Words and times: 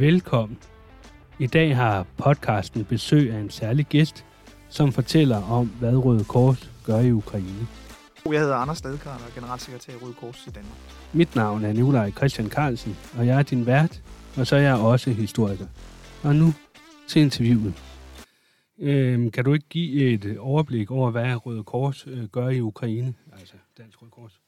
Velkommen. 0.00 0.58
I 1.38 1.46
dag 1.46 1.76
har 1.76 2.06
podcasten 2.16 2.84
besøg 2.84 3.32
af 3.32 3.38
en 3.38 3.50
særlig 3.50 3.86
gæst, 3.86 4.24
som 4.68 4.92
fortæller 4.92 5.42
om, 5.42 5.66
hvad 5.66 5.96
Røde 5.96 6.24
Kors 6.24 6.70
gør 6.86 7.00
i 7.00 7.12
Ukraine. 7.12 7.66
Jeg 8.26 8.40
hedder 8.40 8.54
Anders 8.54 8.78
Stadkar 8.78 9.14
og 9.14 9.20
er 9.20 9.34
generalsekretær 9.34 9.92
i 9.92 9.96
Røde 9.96 10.14
Kors 10.14 10.46
i 10.46 10.50
Danmark. 10.50 10.78
Mit 11.12 11.36
navn 11.36 11.64
er 11.64 11.72
Nikolaj 11.72 12.10
Christian 12.10 12.48
Carlsen, 12.48 12.96
og 13.18 13.26
jeg 13.26 13.38
er 13.38 13.42
din 13.42 13.66
vært, 13.66 14.02
og 14.36 14.46
så 14.46 14.56
er 14.56 14.60
jeg 14.60 14.74
også 14.74 15.10
historiker. 15.10 15.66
Og 16.22 16.36
nu 16.36 16.54
til 17.08 17.22
interviewet. 17.22 17.74
Øhm, 18.78 19.30
kan 19.30 19.44
du 19.44 19.52
ikke 19.52 19.68
give 19.68 20.12
et 20.12 20.38
overblik 20.38 20.90
over, 20.90 21.10
hvad 21.10 21.46
Røde 21.46 21.64
Kors 21.64 22.06
øh, 22.06 22.24
gør 22.24 22.48
i 22.48 22.60
Ukraine, 22.60 23.14
altså 23.32 23.54
Dansk 23.78 24.02
Røde 24.02 24.10
Kors? 24.10 24.40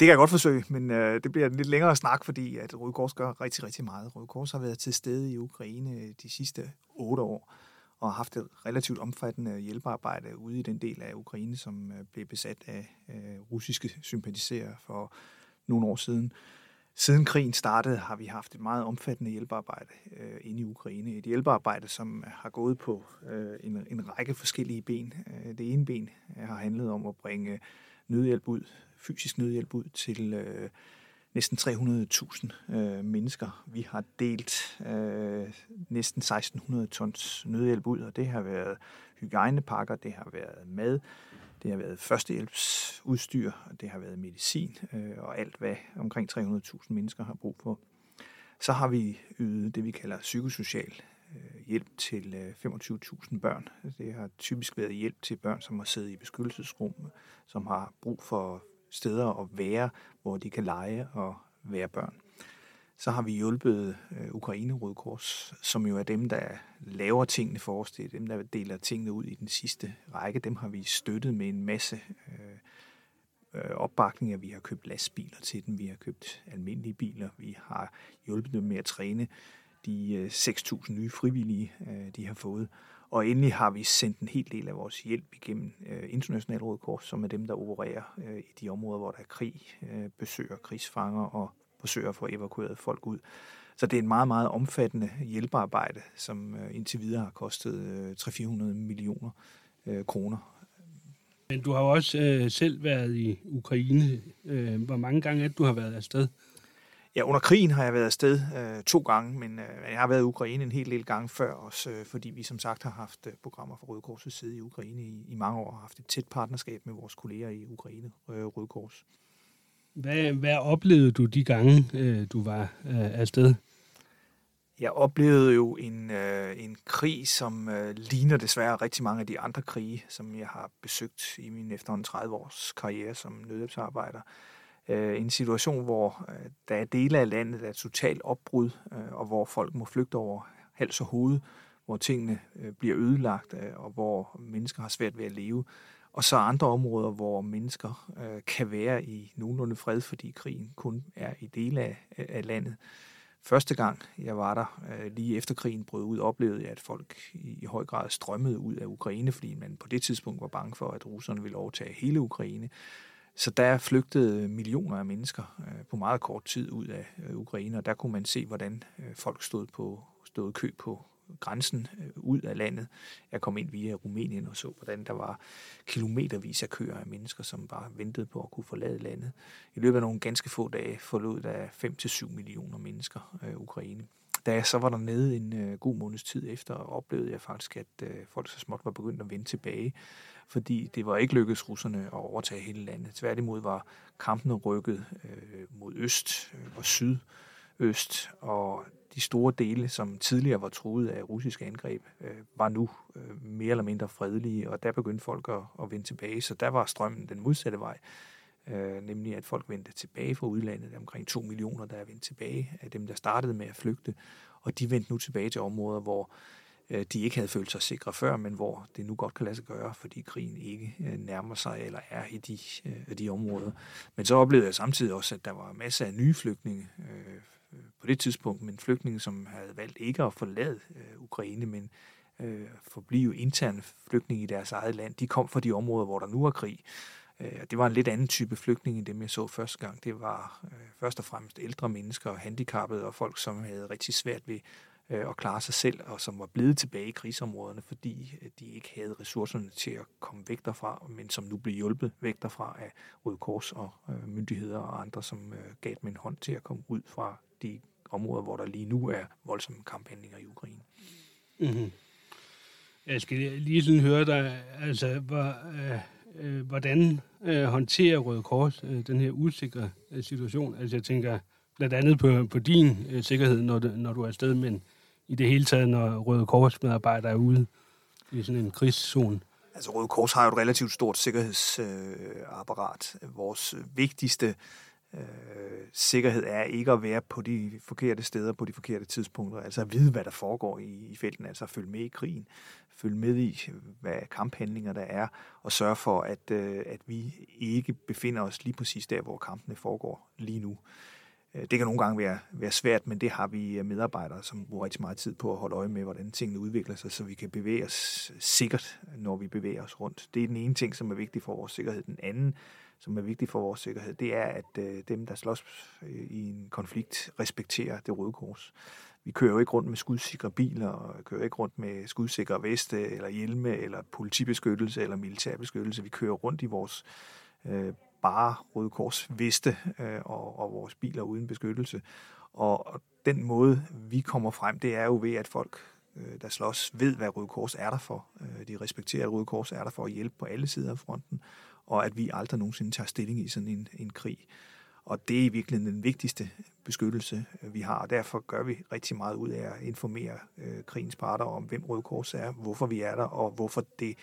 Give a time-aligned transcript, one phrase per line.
[0.00, 2.80] Det kan jeg godt forsøge, men øh, det bliver en lidt længere snak, fordi at
[2.80, 4.16] Røde Kors gør rigtig, rigtig meget.
[4.16, 7.54] Røde Kors har været til stede i Ukraine øh, de sidste otte år
[8.00, 12.04] og har haft et relativt omfattende hjælpearbejde ude i den del af Ukraine, som øh,
[12.12, 15.12] blev besat af øh, russiske sympatisører for
[15.66, 16.32] nogle år siden.
[16.94, 21.10] Siden krigen startede, har vi haft et meget omfattende hjælpearbejde øh, inde i Ukraine.
[21.10, 25.14] Et hjælpearbejde, som øh, har gået på øh, en, en række forskellige ben.
[25.26, 27.60] Øh, det ene ben har handlet om at bringe
[28.08, 28.62] nødhjælp ud,
[28.98, 30.70] fysisk nødhjælp ud til øh,
[31.34, 33.64] næsten 300.000 øh, mennesker.
[33.66, 35.52] Vi har delt øh,
[35.88, 38.78] næsten 1600 tons nødhjælp ud, og det har været
[39.20, 41.00] hygiejnepakker, det har været mad,
[41.62, 46.78] det har været førstehjælpsudstyr, og det har været medicin, øh, og alt hvad omkring 300.000
[46.88, 47.80] mennesker har brug for.
[48.60, 50.92] Så har vi ydet det, vi kalder psykosocial
[51.36, 53.68] øh, hjælp til øh, 25.000 børn.
[53.98, 56.94] Det har typisk været hjælp til børn, som har siddet i beskyttelsesrum,
[57.46, 59.90] som har brug for steder at være,
[60.22, 62.14] hvor de kan lege og være børn.
[62.98, 66.48] Så har vi hjulpet øh, Ukraine Røde Kors, som jo er dem, der
[66.80, 67.92] laver tingene for os.
[67.92, 70.38] Det er dem, der deler tingene ud i den sidste række.
[70.38, 72.58] Dem har vi støttet med en masse øh,
[73.54, 74.36] øh, opbakninger.
[74.36, 77.92] Vi har købt lastbiler til dem, vi har købt almindelige biler, vi har
[78.26, 79.28] hjulpet dem med at træne
[79.86, 82.68] de øh, 6.000 nye frivillige, øh, de har fået.
[83.10, 86.78] Og endelig har vi sendt en hel del af vores hjælp igennem øh, International Røde
[86.78, 90.10] Kors, som er dem, der opererer øh, i de områder, hvor der er krig, øh,
[90.18, 91.50] besøger krigsfanger og
[91.80, 93.18] forsøger at få evakueret folk ud.
[93.76, 98.10] Så det er en meget, meget omfattende hjælpearbejde, som øh, indtil videre har kostet øh,
[98.10, 99.30] 300-400 millioner
[99.86, 100.58] øh, kroner.
[101.50, 104.22] Men du har jo også øh, selv været i Ukraine.
[104.44, 106.28] Øh, hvor mange gange er det, du har været afsted?
[107.16, 110.20] Ja, under krigen har jeg været afsted øh, to gange, men øh, jeg har været
[110.20, 113.26] i Ukraine en hel del gange før, også øh, fordi vi som sagt har haft
[113.26, 115.98] øh, programmer for Røde Kors' side i Ukraine i, i mange år, og har haft
[115.98, 119.04] et tæt partnerskab med vores kolleger i Ukraine, øh, Røde Kors.
[119.94, 123.54] Hvad, hvad oplevede du de gange, øh, du var øh, afsted?
[124.80, 129.40] Jeg oplevede jo en, øh, en krig, som øh, ligner desværre rigtig mange af de
[129.40, 134.18] andre krige, som jeg har besøgt i min efterhånden 30 års karriere som nødhjælpsarbejder.
[134.18, 134.57] Øh,
[134.88, 139.12] Øh, en situation, hvor øh, der er dele af landet, der er totalt opbrud, øh,
[139.12, 141.40] og hvor folk må flygte over hals og hoved,
[141.86, 145.64] hvor tingene øh, bliver ødelagt, øh, og hvor mennesker har svært ved at leve.
[146.12, 151.04] Og så andre områder, hvor mennesker øh, kan være i nogenlunde fred, fordi krigen kun
[151.16, 152.76] er i dele af, af landet.
[153.42, 157.16] Første gang jeg var der, øh, lige efter krigen brød ud, oplevede jeg, at folk
[157.32, 160.76] i, i høj grad strømmede ud af Ukraine, fordi man på det tidspunkt var bange
[160.76, 162.70] for, at russerne ville overtage hele Ukraine.
[163.38, 167.86] Så der flygtede millioner af mennesker øh, på meget kort tid ud af Ukraine, og
[167.86, 171.04] der kunne man se, hvordan øh, folk stod på stod kø på
[171.40, 172.88] grænsen øh, ud af landet.
[173.32, 175.40] Jeg kom ind via Rumænien og så, hvordan der var
[175.86, 179.32] kilometervis af køer af mennesker, som bare ventede på at kunne forlade landet.
[179.74, 184.06] I løbet af nogle ganske få dage forlod der 5-7 millioner mennesker øh, Ukraine.
[184.46, 187.76] Da jeg så var der nede en øh, god måneds tid efter, oplevede jeg faktisk,
[187.76, 189.92] at øh, folk så småt var begyndt at vende tilbage,
[190.48, 193.14] fordi det var ikke lykkedes russerne at overtage hele landet.
[193.14, 193.86] Tværtimod var
[194.20, 198.84] kampene rykket øh, mod øst øh, og sydøst, og
[199.14, 203.70] de store dele, som tidligere var truet af russiske angreb, øh, var nu øh, mere
[203.70, 206.42] eller mindre fredelige, og der begyndte folk at, at vende tilbage.
[206.42, 207.98] Så der var strømmen den modsatte vej,
[208.70, 210.90] øh, nemlig at folk vendte tilbage fra udlandet.
[210.90, 213.76] Der er omkring 2 millioner, der er vendt tilbage af dem, der startede med at
[213.76, 214.14] flygte,
[214.62, 216.30] og de vendte nu tilbage til områder, hvor
[216.90, 219.56] øh, de ikke havde følt sig sikre før, men hvor det nu godt kan lade
[219.56, 223.70] sig gøre, fordi krigen ikke øh, nærmer sig eller er i de, øh, de områder.
[224.16, 227.40] Men så oplevede jeg samtidig også, at der var masser af nye flygtninge, øh,
[228.00, 231.90] på det tidspunkt, men flygtninge, som havde valgt ikke at forlade øh, Ukraine, men
[232.40, 235.14] øh, forblive interne flygtninge i deres eget land.
[235.14, 236.80] De kom fra de områder, hvor der nu er krig.
[237.40, 240.04] Øh, det var en lidt anden type flygtning, end dem jeg så første gang.
[240.04, 244.42] Det var øh, først og fremmest ældre mennesker, handicappede og folk, som havde rigtig svært
[244.46, 244.60] ved
[245.10, 248.92] øh, at klare sig selv, og som var blevet tilbage i krigsområderne, fordi de ikke
[248.94, 252.92] havde ressourcerne til at komme væk derfra, men som nu blev hjulpet væk derfra af
[253.26, 253.90] Røde Kors og
[254.26, 257.80] myndigheder og andre, som gav dem en hånd til at komme ud fra de
[258.10, 260.80] områder, hvor der lige nu er voldsomme kamphandlinger i Ukraine.
[261.58, 261.92] Mm-hmm.
[263.06, 266.00] Jeg skal lige sådan høre dig, altså, hvor, øh,
[266.40, 270.76] øh, hvordan øh, håndterer Røde Kors øh, den her usikre øh, situation?
[270.80, 271.38] Altså jeg tænker,
[271.76, 274.82] blandt andet på, på din øh, sikkerhed, når, det, når du er afsted, men
[275.28, 277.66] i det hele taget, når Røde Kors medarbejdere er ude
[278.32, 279.40] i sådan en krigszone?
[279.74, 283.16] Altså Røde Kors har jo et relativt stort sikkerhedsapparat.
[283.22, 284.54] Øh, Vores vigtigste
[285.14, 285.20] øh,
[285.92, 289.92] sikkerhed er ikke at være på de forkerte steder på de forkerte tidspunkter, altså at
[289.92, 292.48] vide, hvad der foregår i, i felten, altså at følge med i krigen,
[292.98, 295.28] følge med i, hvad kamphandlinger der er,
[295.62, 299.76] og sørge for, at, øh, at vi ikke befinder os lige præcis der, hvor kampene
[299.76, 300.78] foregår lige nu.
[301.54, 304.66] Øh, det kan nogle gange være, være svært, men det har vi øh, medarbejdere, som
[304.66, 307.34] bruger rigtig meget tid på at holde øje med, hvordan tingene udvikler sig, så vi
[307.34, 310.28] kan bevæge os sikkert, når vi bevæger os rundt.
[310.34, 312.02] Det er den ene ting, som er vigtig for vores sikkerhed.
[312.02, 312.54] Den anden,
[312.98, 315.64] som er vigtig for vores sikkerhed, det er, at øh, dem, der slås
[316.30, 318.72] i en konflikt, respekterer det røde kors.
[319.28, 323.08] Vi kører jo ikke rundt med skudsikre biler, og kører ikke rundt med skudsikre veste,
[323.08, 326.02] eller hjelme, eller politibeskyttelse, eller militærbeskyttelse.
[326.02, 327.04] Vi kører rundt i vores
[327.64, 327.92] øh,
[328.22, 332.02] bare Røde Kors veste øh, og, og vores biler uden beskyttelse.
[332.52, 335.78] Og, og den måde, vi kommer frem, det er jo ved, at folk,
[336.16, 338.26] øh, der slås, ved, hvad Røde Kors er der for.
[338.40, 340.98] Øh, de respekterer, at Røde Kors er der for at hjælpe på alle sider af
[340.98, 341.40] fronten,
[341.86, 344.38] og at vi aldrig nogensinde tager stilling i sådan en, en krig.
[345.08, 346.50] Og det er i virkeligheden den vigtigste
[346.84, 350.84] beskyttelse, øh, vi har, og derfor gør vi rigtig meget ud af at informere øh,
[350.86, 354.14] krigens parter om, hvem Røde Kors er, hvorfor vi er der, og hvorfor det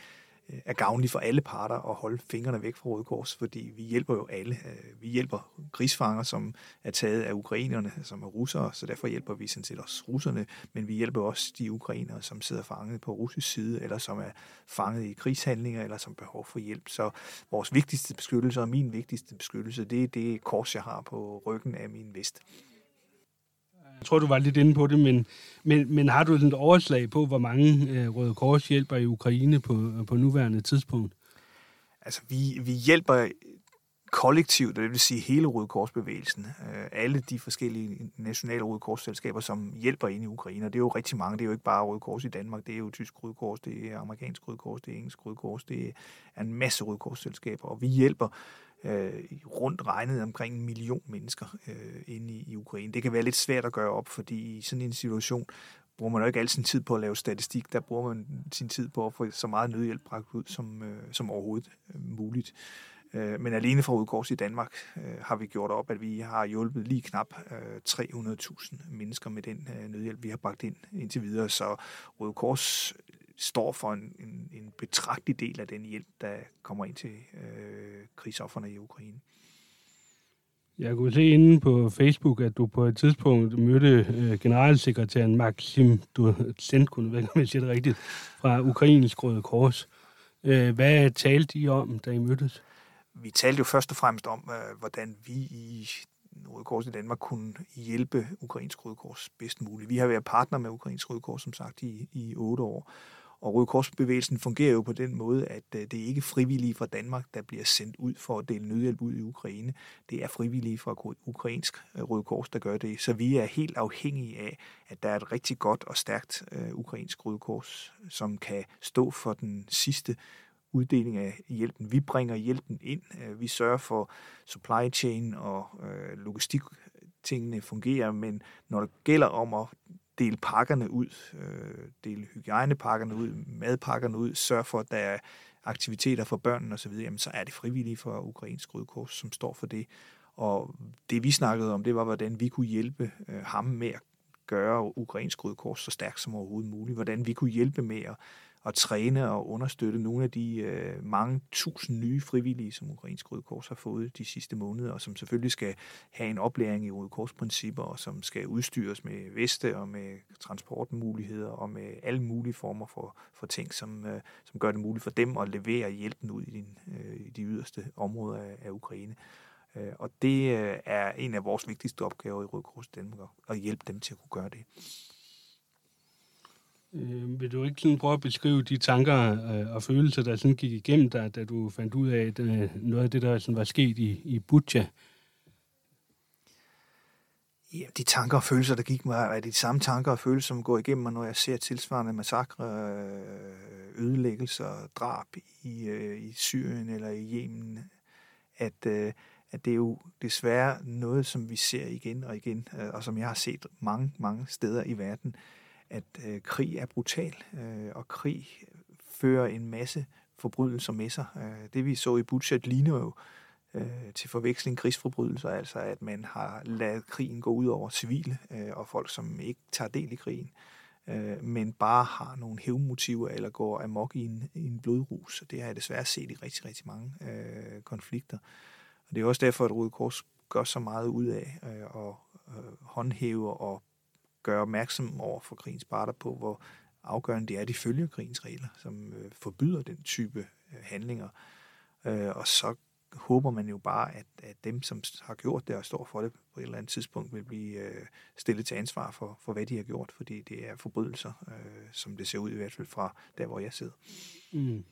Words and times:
Øh, 0.50 0.60
er 0.66 0.74
gavnlig 0.74 1.10
for 1.10 1.20
alle 1.20 1.42
parter 1.42 1.90
at 1.90 1.96
holde 1.96 2.18
fingrene 2.18 2.62
væk 2.62 2.76
fra 2.76 2.90
Røde 2.90 3.04
Kors, 3.04 3.36
fordi 3.36 3.72
vi 3.76 3.84
hjælper 3.84 4.14
jo 4.14 4.28
alle. 4.28 4.56
Øh, 4.66 5.02
vi 5.02 5.08
hjælper 5.08 5.52
krigsfanger, 5.72 6.24
som 6.24 6.56
er 6.84 6.92
taget 6.92 7.22
af 7.22 7.34
ukrainerne, 7.34 7.92
som 8.04 8.24
er 8.24 8.28
russere, 8.28 8.74
så 8.74 8.86
derfor 8.86 9.08
hjælper 9.08 9.34
vi 9.34 9.48
sådan 9.48 9.64
set 9.64 9.80
også 9.80 10.04
russerne, 10.08 10.46
men 10.74 10.88
vi 10.88 10.94
hjælper 10.94 11.22
også 11.22 11.54
de 11.58 11.72
ukrainere, 11.72 12.22
som 12.22 12.42
sidder 12.42 12.64
fanget 12.64 13.02
på 13.02 13.12
russisk 13.12 13.52
side, 13.52 13.82
eller 13.82 13.98
som 13.98 14.20
er 14.20 14.32
fanget 14.68 15.04
i 15.04 15.14
krigshandlinger, 15.14 15.84
eller 15.84 15.98
som 15.98 16.16
behov 16.16 16.46
for 16.46 16.60
hjælp. 16.60 16.90
Så 16.90 17.10
vores 17.52 17.74
vigtigste 17.74 18.14
beskyttelse, 18.14 18.62
og 18.62 18.70
min 18.70 18.94
vigtigste 18.94 19.36
beskyttelse, 19.36 19.86
det 19.86 20.04
er 20.04 20.08
det 20.08 20.44
kors, 20.44 20.76
jeg 20.76 20.84
har 20.84 21.02
på 21.02 21.44
ryggen 21.46 21.76
af 21.76 21.90
min 21.90 22.16
vest. 22.16 22.40
Jeg 24.00 24.06
tror, 24.06 24.20
du 24.20 24.28
var 24.28 24.38
lidt 24.38 24.58
inde 24.58 24.74
på 24.74 24.88
det, 24.88 25.00
men, 25.00 25.26
men, 25.64 25.96
men 25.96 26.10
har 26.10 26.24
du 26.24 26.34
et 26.34 26.54
overslag 26.54 27.10
på, 27.10 27.26
hvor 27.26 27.38
mange 27.38 27.90
øh, 27.90 28.16
Røde 28.16 28.34
Kors 28.34 28.68
hjælper 28.68 28.96
i 28.96 29.06
Ukraine 29.06 29.60
på, 29.60 29.74
øh, 29.74 30.06
på 30.06 30.16
nuværende 30.16 30.62
tidspunkt? 30.62 31.14
Altså, 32.02 32.22
vi, 32.30 32.60
vi 32.62 32.72
hjælper 32.72 33.28
kollektivt, 34.12 34.76
det 34.76 34.92
vil 34.92 35.00
sige 35.00 35.22
hele 35.22 35.48
Røde 35.48 35.68
Korsbevægelsen, 35.68 36.46
øh, 36.46 36.86
alle 36.92 37.20
de 37.20 37.40
forskellige 37.40 38.12
nationale 38.18 38.62
Røde 38.62 38.80
Korsselskaber, 38.80 39.40
som 39.40 39.74
hjælper 39.76 40.08
ind 40.08 40.24
i 40.24 40.28
Ukraine, 40.28 40.66
og 40.66 40.74
det 40.74 40.80
er 40.80 40.82
jo 40.82 40.88
rigtig 40.88 41.18
mange, 41.18 41.38
det 41.38 41.42
er 41.42 41.46
jo 41.46 41.52
ikke 41.52 41.64
bare 41.64 41.84
Røde 41.84 42.00
Kors 42.00 42.24
i 42.24 42.28
Danmark, 42.28 42.66
det 42.68 42.74
er 42.74 42.78
jo 42.78 42.90
tysk 42.90 43.24
Røde 43.24 43.34
Kors, 43.34 43.60
det 43.60 43.92
er 43.92 44.00
amerikansk 44.00 44.48
Røde 44.48 44.58
Kors, 44.58 44.82
det 44.82 44.94
er 44.94 44.98
engelsk 44.98 45.26
Røde 45.26 45.36
Kors, 45.36 45.64
det 45.64 45.94
er 46.36 46.42
en 46.42 46.54
masse 46.54 46.84
Røde 46.84 46.98
Korsselskaber, 46.98 47.68
og 47.68 47.82
vi 47.82 47.88
hjælper 47.88 48.28
øh, 48.84 49.24
rundt 49.46 49.88
regnet 49.88 50.24
omkring 50.24 50.56
en 50.56 50.66
million 50.66 51.02
mennesker 51.06 51.58
øh, 51.68 52.02
inde 52.08 52.34
i, 52.34 52.46
i 52.48 52.56
Ukraine. 52.56 52.94
Det 52.94 53.04
kan 53.04 53.14
være 53.14 53.22
lidt 53.22 53.36
svært 53.36 53.66
at 53.66 53.72
gøre 53.72 53.92
op, 53.92 54.08
fordi 54.08 54.58
i 54.58 54.62
sådan 54.62 54.82
en 54.82 54.94
situation 54.94 55.46
bruger 55.98 56.12
man 56.12 56.22
jo 56.22 56.28
ikke 56.28 56.40
al 56.40 56.50
sin 56.50 56.64
tid 56.64 56.82
på 56.82 56.96
at 56.96 57.02
lave 57.02 57.16
statistik. 57.16 57.74
Der 57.74 57.80
bruger 57.80 58.14
man 58.14 58.28
sin 58.54 58.70
tid 58.70 58.90
på 58.90 59.06
at 59.06 59.14
få 59.14 59.32
så 59.32 59.48
meget 59.48 59.70
nødhjælp 59.70 60.02
bragt 60.06 60.28
ud 60.34 60.44
som, 60.46 60.84
øh, 60.84 61.04
som 61.12 61.32
overhovedet 61.32 61.70
øh, 61.90 62.02
muligt. 62.02 62.54
Øh, 63.14 63.42
men 63.42 63.54
alene 63.54 63.84
fra 63.84 63.94
Udkors 63.94 64.32
i 64.32 64.36
Danmark 64.36 64.74
øh, 64.98 65.16
har 65.22 65.36
vi 65.36 65.46
gjort 65.46 65.72
op, 65.72 65.90
at 65.90 66.02
vi 66.02 66.20
har 66.20 66.46
hjulpet 66.46 66.88
lige 66.88 67.02
knap 67.02 67.28
øh, 67.52 67.82
300.000 67.90 68.76
mennesker 68.92 69.30
med 69.30 69.42
den 69.42 69.68
øh, 69.80 69.90
nødhjælp, 69.90 70.24
vi 70.24 70.30
har 70.30 70.38
bragt 70.38 70.64
ind 70.64 70.76
indtil 70.92 71.22
videre. 71.22 71.50
Så 71.50 71.76
Røde 72.20 72.34
Kors 72.34 72.94
står 73.38 73.72
for 73.72 73.94
en, 73.94 74.16
en, 74.20 74.50
en 74.54 74.74
betragtelig 74.78 75.40
del 75.40 75.60
af 75.60 75.68
den 75.68 75.86
hjælp, 75.86 76.08
der 76.22 76.36
kommer 76.64 76.86
ind 76.86 76.96
til 76.96 77.12
øh, 77.34 78.06
krigsofferne 78.16 78.72
i 78.72 78.78
Ukraine. 78.78 79.20
Jeg 80.80 80.96
kunne 80.96 81.12
se 81.12 81.30
inde 81.30 81.60
på 81.60 81.90
Facebook, 81.90 82.42
at 82.42 82.58
du 82.58 82.66
på 82.66 82.86
et 82.86 82.98
tidspunkt 82.98 83.60
mødte 83.60 84.06
øh, 84.10 84.40
generalsekretæren 84.40 85.36
Maxim 85.36 86.02
Dusenko, 86.16 87.02
jeg 87.02 87.12
ved 87.12 87.20
ikke, 87.20 87.32
om 87.36 87.40
jeg 87.40 87.48
siger 87.48 87.62
det 87.62 87.70
rigtigt, 87.70 87.98
fra 88.42 88.62
Ukrainsk 88.62 89.24
Røde 89.24 89.42
Kors. 89.42 89.90
Øh, 90.44 90.76
hvad 90.76 91.12
talte 91.12 91.60
I 91.60 91.68
om, 91.68 92.00
da 92.00 92.12
I 92.12 92.18
mødtes? 92.18 92.64
Vi 93.14 93.32
talte 93.32 93.58
jo 93.58 93.64
først 93.64 93.92
og 93.92 93.98
fremmest 93.98 94.28
om, 94.28 94.50
øh, 94.50 94.80
hvordan 94.80 95.16
vi 95.26 95.34
i 95.34 95.90
Røde 96.48 96.64
Kors 96.64 96.88
i 96.88 96.92
Danmark 96.92 97.20
kunne 97.20 97.54
hjælpe 97.76 98.28
Ukrainsk 98.42 98.86
Røde 98.86 98.96
Kors 98.96 99.30
bedst 99.40 99.62
muligt. 99.62 99.90
Vi 99.90 99.98
har 99.98 100.08
været 100.08 100.24
partner 100.24 100.58
med 100.58 100.70
Ukrainsk 100.70 101.10
Røde 101.10 101.22
Kors, 101.22 101.42
som 101.42 101.54
sagt, 101.54 101.84
i, 101.84 102.10
i 102.14 102.36
otte 102.36 102.64
år. 102.64 102.92
Og 103.46 103.54
Røde 103.54 103.66
Korsbevægelsen 103.66 104.40
fungerer 104.40 104.74
jo 104.74 104.82
på 104.82 104.94
den 104.94 105.16
måde, 105.16 105.46
at 105.46 105.64
øh, 105.76 105.82
det 105.82 106.00
er 106.00 106.06
ikke 106.06 106.22
frivillige 106.22 106.74
fra 106.74 106.86
Danmark, 106.86 107.26
der 107.34 107.42
bliver 107.42 107.64
sendt 107.64 107.96
ud 108.00 108.14
for 108.18 108.40
at 108.40 108.50
dele 108.50 108.68
nødhjælp 108.68 109.02
ud 109.02 109.14
i 109.14 109.22
Ukraine. 109.22 109.74
Det 110.10 110.24
er 110.24 110.28
frivillige 110.28 110.78
fra 110.78 111.16
ukrainsk 111.26 111.78
øh, 111.96 112.04
Røde 112.04 112.24
Kors, 112.24 112.50
der 112.50 112.60
gør 112.60 112.78
det. 112.78 113.02
Så 113.02 113.14
vi 113.14 113.38
er 113.38 113.46
helt 113.46 113.78
afhængige 113.78 114.40
af, 114.40 114.58
at 114.88 115.04
der 115.04 115.10
er 115.10 115.16
et 115.16 115.32
rigtig 115.32 115.60
godt 115.60 115.84
og 115.84 115.98
stærkt 115.98 116.44
øh, 116.52 116.74
ukrainsk 116.74 117.26
Røde 117.26 117.40
Kors, 117.40 117.94
som 118.10 118.38
kan 118.38 118.64
stå 118.82 119.12
for 119.12 119.34
den 119.34 119.66
sidste 119.70 120.16
uddeling 120.74 121.18
af 121.18 121.40
hjælpen. 121.48 121.92
Vi 121.92 122.00
bringer 122.00 122.36
hjælpen 122.36 122.80
ind. 122.82 123.02
Vi 123.40 123.48
sørger 123.48 123.78
for 123.78 124.12
supply 124.46 124.94
chain 124.94 125.34
og 125.34 125.66
logistik 126.18 126.62
tingene 127.26 127.62
fungerer, 127.62 128.12
men 128.12 128.42
når 128.70 128.80
det 128.80 128.90
gælder 129.04 129.28
om 129.28 129.54
at 129.54 129.68
dele 130.20 130.38
pakkerne 130.38 130.92
ud, 130.92 131.16
øh, 131.34 131.90
dele 132.04 132.28
hygiejnepakkerne 132.34 133.16
ud, 133.16 133.30
madpakkerne 133.48 134.18
ud, 134.18 134.36
sørge 134.36 134.64
for, 134.64 134.80
at 134.80 134.92
der 134.92 134.98
er 134.98 135.18
aktiviteter 135.64 136.24
for 136.24 136.38
børnene 136.38 136.74
osv., 136.74 136.92
jamen, 136.92 137.18
så 137.18 137.32
er 137.34 137.44
det 137.44 137.54
frivillige 137.54 137.98
for 137.98 138.20
Ukrainsk 138.20 138.76
Røde 138.76 138.86
Kors, 138.86 139.14
som 139.14 139.32
står 139.32 139.54
for 139.54 139.68
det. 139.68 139.86
Og 140.36 140.76
det 141.10 141.24
vi 141.24 141.32
snakkede 141.32 141.74
om, 141.74 141.84
det 141.84 141.96
var, 141.96 142.04
hvordan 142.04 142.40
vi 142.40 142.48
kunne 142.48 142.68
hjælpe 142.68 143.12
øh, 143.28 143.44
ham 143.44 143.66
med 143.66 143.88
at 143.88 144.02
gøre 144.48 144.98
Ukrainsk 144.98 145.46
Røde 145.46 145.56
Kors 145.56 145.80
så 145.80 145.92
stærkt 145.92 146.20
som 146.20 146.36
overhovedet 146.36 146.72
muligt. 146.72 146.96
Hvordan 146.96 147.28
vi 147.28 147.34
kunne 147.34 147.52
hjælpe 147.52 147.82
med 147.82 148.02
at 148.02 148.16
at 148.66 148.74
træne 148.74 149.32
og 149.32 149.50
understøtte 149.50 150.00
nogle 150.00 150.24
af 150.24 150.32
de 150.32 150.58
øh, 150.58 151.06
mange 151.06 151.42
tusind 151.52 152.00
nye 152.00 152.22
frivillige, 152.22 152.72
som 152.72 152.92
Ukrainsk 152.92 153.32
Røde 153.32 153.42
Kors 153.42 153.68
har 153.68 153.76
fået 153.76 154.18
de 154.18 154.26
sidste 154.26 154.56
måneder, 154.56 154.92
og 154.92 155.02
som 155.02 155.16
selvfølgelig 155.16 155.52
skal 155.52 155.76
have 156.12 156.30
en 156.30 156.38
oplæring 156.38 156.86
i 156.86 156.92
Røde 156.92 157.10
Kors-principper, 157.10 157.84
og 157.84 158.00
som 158.00 158.24
skal 158.24 158.48
udstyres 158.48 159.04
med 159.04 159.32
veste 159.34 159.78
og 159.78 159.90
med 159.90 160.18
transportmuligheder 160.40 161.50
og 161.50 161.70
med 161.70 161.94
alle 162.04 162.24
mulige 162.24 162.54
former 162.54 162.86
for, 162.86 163.18
for 163.34 163.46
ting, 163.46 163.74
som, 163.74 164.06
øh, 164.06 164.22
som 164.46 164.60
gør 164.60 164.72
det 164.72 164.80
muligt 164.80 165.04
for 165.04 165.12
dem 165.12 165.38
at 165.38 165.50
levere 165.50 165.92
hjælpen 165.92 166.32
ud 166.32 166.42
i, 166.42 166.52
din, 166.52 166.78
øh, 166.88 167.16
i 167.16 167.30
de 167.30 167.42
yderste 167.42 167.92
områder 167.96 168.42
af, 168.42 168.58
af 168.62 168.70
Ukraine. 168.70 169.16
Øh, 169.76 169.94
og 170.00 170.12
det 170.22 170.58
øh, 170.58 170.78
er 170.86 171.12
en 171.12 171.34
af 171.34 171.44
vores 171.44 171.68
vigtigste 171.68 172.02
opgaver 172.02 172.44
i 172.44 172.46
Røde 172.46 172.64
Kors 172.64 172.88
Danmark, 172.88 173.30
at 173.50 173.60
hjælpe 173.60 173.84
dem 173.88 174.00
til 174.00 174.14
at 174.14 174.20
kunne 174.20 174.42
gøre 174.42 174.50
det. 174.50 174.66
Øh, 176.96 177.40
vil 177.40 177.52
du 177.52 177.64
ikke 177.64 177.82
sådan 177.82 177.98
prøve 177.98 178.14
at 178.14 178.22
beskrive 178.22 178.62
de 178.62 178.78
tanker 178.78 179.32
øh, 179.32 179.76
og 179.76 179.84
følelser, 179.84 180.24
der 180.24 180.36
sådan 180.36 180.56
gik 180.56 180.72
igennem 180.72 181.10
dig, 181.10 181.36
da 181.36 181.44
du 181.46 181.70
fandt 181.70 181.94
ud 181.94 182.10
af 182.10 182.26
at, 182.26 182.40
øh, 182.40 182.70
noget 182.76 183.04
af 183.04 183.12
det, 183.12 183.22
der 183.22 183.40
sådan 183.40 183.56
var 183.56 183.64
sket 183.64 184.00
i, 184.00 184.22
i 184.26 184.40
Butcha? 184.40 184.86
Ja, 187.74 187.86
de 187.98 188.04
tanker 188.04 188.38
og 188.38 188.44
følelser, 188.44 188.76
der 188.76 188.84
gik 188.84 189.06
mig, 189.06 189.36
er 189.36 189.40
de 189.40 189.52
samme 189.52 189.82
tanker 189.82 190.12
og 190.12 190.20
følelser, 190.20 190.48
som 190.48 190.64
går 190.64 190.78
igennem 190.78 191.04
mig, 191.04 191.14
når 191.14 191.24
jeg 191.24 191.36
ser 191.36 191.58
tilsvarende 191.58 192.14
massakre, 192.14 192.66
øh, 192.66 194.06
ødelæggelser, 194.06 194.88
drab 194.96 195.28
i, 195.64 195.86
øh, 195.86 196.22
i 196.22 196.34
Syrien 196.34 196.90
eller 196.90 197.10
i 197.10 197.34
Yemen. 197.34 197.80
At, 198.58 198.86
øh, 198.86 199.14
at 199.52 199.66
det 199.66 199.72
er 199.72 199.76
jo 199.76 200.00
desværre 200.22 200.78
noget, 200.84 201.26
som 201.26 201.50
vi 201.50 201.56
ser 201.56 201.88
igen 201.88 202.24
og 202.24 202.36
igen, 202.36 202.68
øh, 202.80 202.90
og 202.94 203.04
som 203.04 203.18
jeg 203.18 203.28
har 203.28 203.34
set 203.34 203.66
mange, 203.80 204.14
mange 204.18 204.46
steder 204.50 204.84
i 204.84 204.94
verden 204.94 205.36
at 205.90 206.04
øh, 206.26 206.42
krig 206.42 206.78
er 206.78 206.86
brutal, 206.86 207.36
øh, 207.54 207.92
og 207.96 208.08
krig 208.08 208.48
fører 209.10 209.48
en 209.48 209.70
masse 209.70 210.06
forbrydelser 210.38 210.94
med 210.94 211.10
sig. 211.10 211.26
Øh, 211.38 211.70
det 211.74 211.86
vi 211.86 211.96
så 211.96 212.18
i 212.18 212.24
Butcher 212.24 212.60
ligner 212.64 212.98
jo 212.98 213.14
øh, 213.74 214.14
til 214.16 214.30
forveksling 214.30 214.78
krigsforbrydelser, 214.78 215.50
altså 215.50 215.80
at 215.80 216.02
man 216.02 216.26
har 216.26 216.62
ladet 216.66 217.08
krigen 217.08 217.42
gå 217.42 217.54
ud 217.54 217.68
over 217.68 217.90
civile 217.90 218.38
øh, 218.52 218.72
og 218.74 218.88
folk, 218.88 219.10
som 219.10 219.40
ikke 219.40 219.60
tager 219.72 219.90
del 219.90 220.12
i 220.12 220.16
krigen, 220.16 220.52
øh, 221.08 221.44
men 221.44 221.74
bare 221.74 222.04
har 222.04 222.36
nogle 222.36 222.60
hævmotiver 222.60 223.30
eller 223.30 223.50
går 223.50 223.82
amok 223.82 224.16
i 224.16 224.26
en, 224.26 224.50
i 224.54 224.68
en 224.68 224.80
blodrus. 224.80 225.44
Det 225.52 225.60
har 225.60 225.68
jeg 225.68 225.76
desværre 225.76 226.06
set 226.06 226.32
i 226.32 226.36
rigtig, 226.36 226.66
rigtig 226.66 226.88
mange 226.88 227.14
øh, 227.22 227.82
konflikter. 227.82 228.38
Og 229.10 229.16
det 229.16 229.22
er 229.22 229.26
også 229.26 229.46
derfor, 229.46 229.66
at 229.66 229.72
Røde 229.72 229.90
Kors 229.90 230.26
gør 230.50 230.64
så 230.64 230.80
meget 230.80 231.08
ud 231.08 231.26
af 231.26 231.60
øh, 231.64 232.06
at 232.06 232.14
øh, 232.48 232.74
håndhæve 232.82 233.54
og 233.54 233.84
gøre 234.46 234.62
opmærksom 234.62 235.22
over 235.22 235.40
for 235.40 235.56
krigens 235.56 235.86
parter 235.86 236.14
på, 236.14 236.36
hvor 236.36 236.62
afgørende 237.04 237.48
det 237.48 237.58
er, 237.58 237.62
at 237.62 237.68
de 237.68 237.74
følger 237.74 238.08
krigens 238.08 238.46
regler, 238.46 238.68
som 238.78 239.14
øh, 239.14 239.32
forbyder 239.32 239.82
den 239.82 240.04
type 240.04 240.40
øh, 240.40 240.80
handlinger. 240.82 241.30
Øh, 242.06 242.36
og 242.36 242.48
så 242.48 242.76
håber 243.14 243.52
man 243.52 243.70
jo 243.70 243.78
bare, 243.78 244.16
at, 244.16 244.26
at 244.44 244.56
dem, 244.64 244.82
som 244.82 245.02
har 245.22 245.34
gjort 245.34 245.68
det 245.68 245.76
og 245.76 245.86
står 245.86 246.08
for 246.12 246.22
det 246.22 246.32
på 246.54 246.60
et 246.60 246.64
eller 246.64 246.78
andet 246.78 246.90
tidspunkt, 246.90 247.34
vil 247.34 247.44
blive 247.44 247.80
øh, 247.80 248.06
stillet 248.38 248.66
til 248.66 248.76
ansvar 248.76 249.12
for, 249.12 249.40
for, 249.46 249.54
hvad 249.54 249.66
de 249.66 249.76
har 249.76 249.84
gjort, 249.84 250.12
fordi 250.18 250.42
det 250.42 250.70
er 250.70 250.76
forbrydelser, 250.76 251.46
øh, 251.48 251.90
som 251.92 252.18
det 252.18 252.28
ser 252.28 252.40
ud 252.40 252.52
i 252.52 252.56
hvert 252.56 252.74
fald 252.74 252.88
fra 252.88 253.16
der, 253.38 253.46
hvor 253.46 253.60
jeg 253.60 253.74
sidder. 253.74 253.94
Mm. 254.54 254.84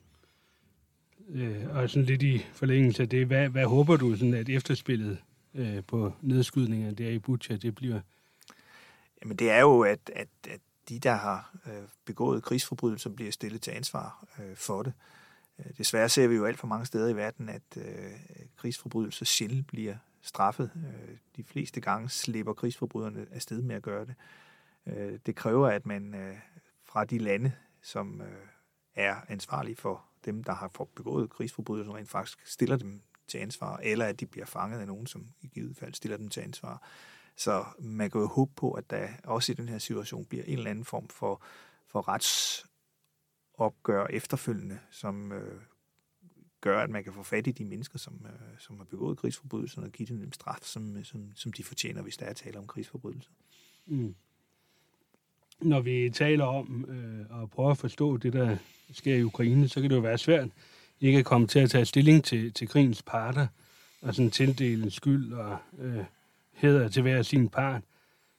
Øh, 1.30 1.76
og 1.76 1.90
sådan 1.90 2.06
lidt 2.06 2.22
i 2.22 2.46
forlængelse 2.54 3.04
af 3.04 3.10
det, 3.10 3.28
hvad, 3.28 3.50
hvad 3.50 3.66
håber 3.66 3.98
du, 3.98 4.16
sådan 4.16 4.34
at 4.34 4.50
efterspillet 4.50 5.18
øh, 5.54 5.84
på 5.84 6.14
nedskydningerne 6.22 6.96
der 6.96 7.10
i 7.10 7.20
Butcha, 7.20 7.56
det 7.56 7.76
bliver? 7.76 8.02
Jamen 9.24 9.38
det 9.38 9.52
er 9.52 9.60
jo, 9.60 9.82
at, 9.82 10.12
at, 10.16 10.28
at 10.50 10.60
de, 10.90 11.00
der 11.00 11.14
har 11.14 11.56
øh, 11.68 11.84
begået 12.06 12.44
krigsforbrydelser, 12.44 13.10
bliver 13.10 13.32
stillet 13.32 13.62
til 13.62 13.72
ansvar 13.72 14.26
øh, 14.40 14.56
for 14.56 14.84
det. 14.84 14.94
Øh, 15.60 15.66
desværre 15.78 16.10
ser 16.10 16.28
vi 16.28 16.36
jo 16.36 16.46
alt 16.46 16.60
for 16.60 16.68
mange 16.68 16.86
steder 16.86 17.10
i 17.10 17.16
verden, 17.16 17.50
at 17.50 17.78
øh, 17.78 18.12
krigsforbrydelser 18.58 19.26
sjældent 19.26 19.68
bliver 19.68 19.96
straffet. 20.22 20.72
Øh, 20.76 21.18
de 21.36 21.44
fleste 21.44 21.82
gange 21.82 22.10
slipper 22.10 22.54
krigsforbryderne 22.54 23.28
afsted 23.32 23.62
med 23.62 23.76
at 23.76 23.82
gøre 23.82 24.06
det. 24.06 24.16
Øh, 24.86 25.20
det 25.26 25.36
kræver, 25.36 25.68
at 25.68 25.86
man 25.86 26.16
fra 26.84 27.06
de 27.06 27.18
lande, 27.18 27.52
som 27.82 28.22
er 28.96 29.16
ansvarlige 29.28 29.76
for 29.76 30.06
dem, 30.26 30.44
der 30.44 30.54
har 30.54 30.68
begået 30.96 31.30
krigsforbrydelser, 31.30 31.96
rent 31.96 32.10
faktisk 32.10 32.48
stiller 32.48 32.78
dem 32.78 33.02
til 33.28 33.38
ansvar, 33.38 33.78
eller 33.78 34.06
at 34.06 34.20
de 34.20 34.26
bliver 34.26 34.46
fanget 34.46 34.80
af 34.80 34.88
nogen, 34.88 35.08
som 35.08 35.28
i 35.42 35.48
givet 35.48 35.78
fald 35.78 35.94
stiller 35.94 36.18
dem 36.18 36.30
til 36.30 36.42
ansvar. 36.42 36.82
Så 37.36 37.66
man 37.80 38.12
kan 38.12 38.22
jo 38.22 38.28
håbe 38.28 38.52
på, 38.56 38.72
at 38.72 38.90
der 38.90 39.08
også 39.24 39.52
i 39.52 39.56
den 39.56 39.70
her 39.70 39.78
situation 39.78 40.26
bliver 40.26 40.44
en 40.44 40.58
eller 40.58 40.70
anden 40.70 40.86
form 40.86 41.08
for, 41.08 41.44
for 41.88 42.08
retsopgør 42.08 44.08
efterfølgende, 44.08 44.80
som 44.92 45.32
øh, 45.32 45.62
gør, 46.62 46.80
at 46.80 46.90
man 46.90 47.04
kan 47.04 47.14
få 47.14 47.24
fat 47.24 47.48
i 47.48 47.52
de 47.52 47.66
mennesker, 47.66 48.00
som, 48.00 48.26
øh, 48.26 48.60
som 48.60 48.78
har 48.78 48.86
begået 48.86 49.18
krigsforbrydelser, 49.18 49.82
og 49.82 49.92
give 49.92 50.08
dem 50.08 50.20
den 50.20 50.34
straf, 50.34 50.60
som, 50.62 50.98
øh, 50.98 51.06
som, 51.06 51.32
som 51.36 51.54
de 51.54 51.64
fortjener, 51.64 52.02
hvis 52.02 52.18
der 52.18 52.26
er 52.26 52.34
tale 52.34 52.58
om 52.58 52.68
krigsforbrydelser. 52.68 53.32
Mm. 53.86 54.16
Når 55.62 55.82
vi 55.82 56.10
taler 56.10 56.46
om 56.46 56.86
øh, 56.90 57.44
at 57.44 57.50
prøve 57.50 57.72
at 57.72 57.78
forstå 57.78 58.18
det, 58.18 58.34
der 58.34 58.58
sker 58.92 59.16
i 59.16 59.24
Ukraine, 59.24 59.68
så 59.68 59.82
kan 59.82 59.90
det 59.90 59.96
jo 59.96 60.02
være 60.02 60.18
svært 60.18 60.50
ikke 61.02 61.20
at 61.20 61.26
komme 61.26 61.48
til 61.48 61.60
at 61.60 61.70
tage 61.70 61.86
stilling 61.86 62.24
til, 62.24 62.54
til 62.54 62.68
krigens 62.68 63.02
parter, 63.02 63.48
og 64.02 64.16
sådan 64.16 64.32
tildele 64.32 64.92
skyld 64.92 65.34
og 65.34 65.58
øh, 65.80 66.04
hedder 66.54 66.88
til 66.88 67.02
hver 67.02 67.22
sin 67.22 67.50
part. 67.50 67.82